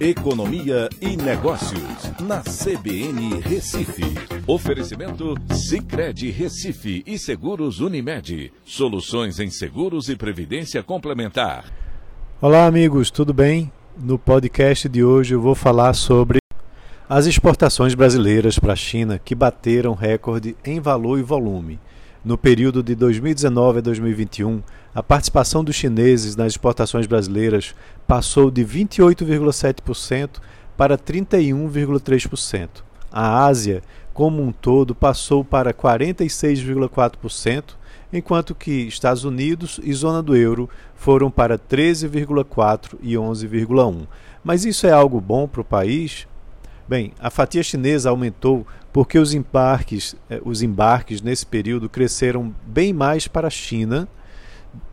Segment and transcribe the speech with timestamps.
[0.00, 4.02] Economia e Negócios, na CBN Recife.
[4.46, 8.50] Oferecimento Cicred Recife e Seguros Unimed.
[8.64, 11.66] Soluções em seguros e previdência complementar.
[12.40, 13.70] Olá, amigos, tudo bem?
[13.94, 16.38] No podcast de hoje eu vou falar sobre
[17.06, 21.78] as exportações brasileiras para a China que bateram recorde em valor e volume.
[22.22, 24.62] No período de 2019 a 2021,
[24.94, 27.74] a participação dos chineses nas exportações brasileiras
[28.06, 30.32] passou de 28,7%
[30.76, 32.68] para 31,3%.
[33.10, 37.64] A Ásia, como um todo, passou para 46,4%,
[38.12, 44.06] enquanto que Estados Unidos e zona do euro foram para 13,4% e 11,1%.
[44.44, 46.28] Mas isso é algo bom para o país?
[46.90, 52.92] Bem, a fatia chinesa aumentou porque os embarques, eh, os embarques nesse período cresceram bem
[52.92, 54.08] mais para a China,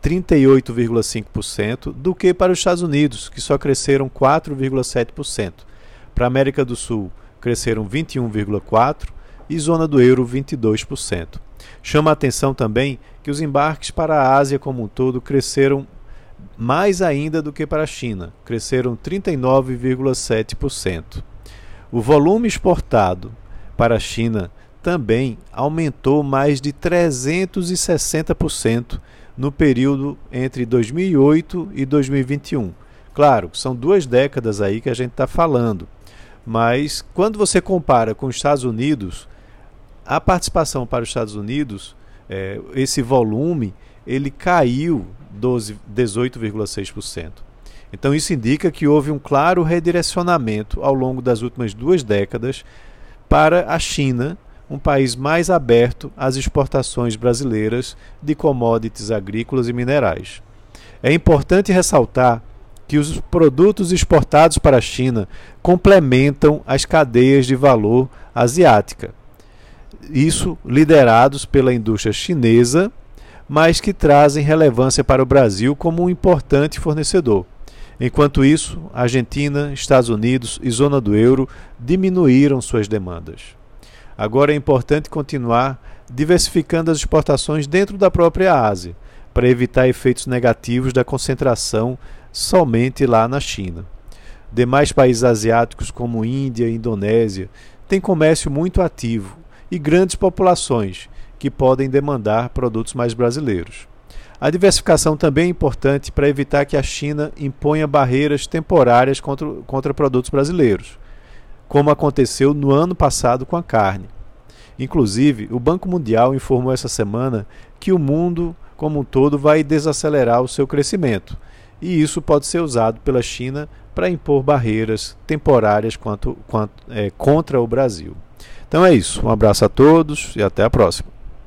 [0.00, 5.66] 38,5%, do que para os Estados Unidos, que só cresceram 4,7%.
[6.14, 9.08] Para a América do Sul, cresceram 21,4%
[9.50, 11.40] e zona do euro 22%.
[11.82, 15.84] Chama a atenção também que os embarques para a Ásia como um todo cresceram
[16.56, 21.24] mais ainda do que para a China, cresceram 39,7%.
[21.90, 23.32] O volume exportado
[23.76, 24.50] para a China
[24.82, 29.00] também aumentou mais de 360%
[29.36, 32.72] no período entre 2008 e 2021.
[33.14, 35.88] Claro, são duas décadas aí que a gente está falando,
[36.44, 39.26] mas quando você compara com os Estados Unidos,
[40.04, 41.96] a participação para os Estados Unidos,
[42.28, 43.72] é, esse volume,
[44.06, 45.06] ele caiu
[45.40, 47.47] 18,6%.
[47.92, 52.64] Então, isso indica que houve um claro redirecionamento ao longo das últimas duas décadas
[53.28, 54.36] para a China,
[54.70, 60.42] um país mais aberto às exportações brasileiras de commodities agrícolas e minerais.
[61.02, 62.42] É importante ressaltar
[62.86, 65.28] que os produtos exportados para a China
[65.62, 69.14] complementam as cadeias de valor asiática.
[70.10, 72.90] Isso liderados pela indústria chinesa,
[73.48, 77.44] mas que trazem relevância para o Brasil como um importante fornecedor.
[78.00, 81.48] Enquanto isso, Argentina, Estados Unidos e zona do euro
[81.78, 83.56] diminuíram suas demandas.
[84.16, 88.96] Agora é importante continuar diversificando as exportações dentro da própria Ásia,
[89.34, 91.96] para evitar efeitos negativos da concentração
[92.32, 93.84] somente lá na China.
[94.52, 97.48] Demais países asiáticos, como Índia e Indonésia,
[97.86, 99.38] têm comércio muito ativo
[99.70, 103.86] e grandes populações que podem demandar produtos mais brasileiros.
[104.40, 109.94] A diversificação também é importante para evitar que a China imponha barreiras temporárias contra, contra
[109.94, 110.98] produtos brasileiros,
[111.68, 114.08] como aconteceu no ano passado com a carne.
[114.78, 117.46] Inclusive, o Banco Mundial informou essa semana
[117.80, 121.36] que o mundo como um todo vai desacelerar o seu crescimento,
[121.82, 127.60] e isso pode ser usado pela China para impor barreiras temporárias quanto, quanto, é, contra
[127.60, 128.16] o Brasil.
[128.68, 129.26] Então é isso.
[129.26, 131.17] Um abraço a todos e até a próxima.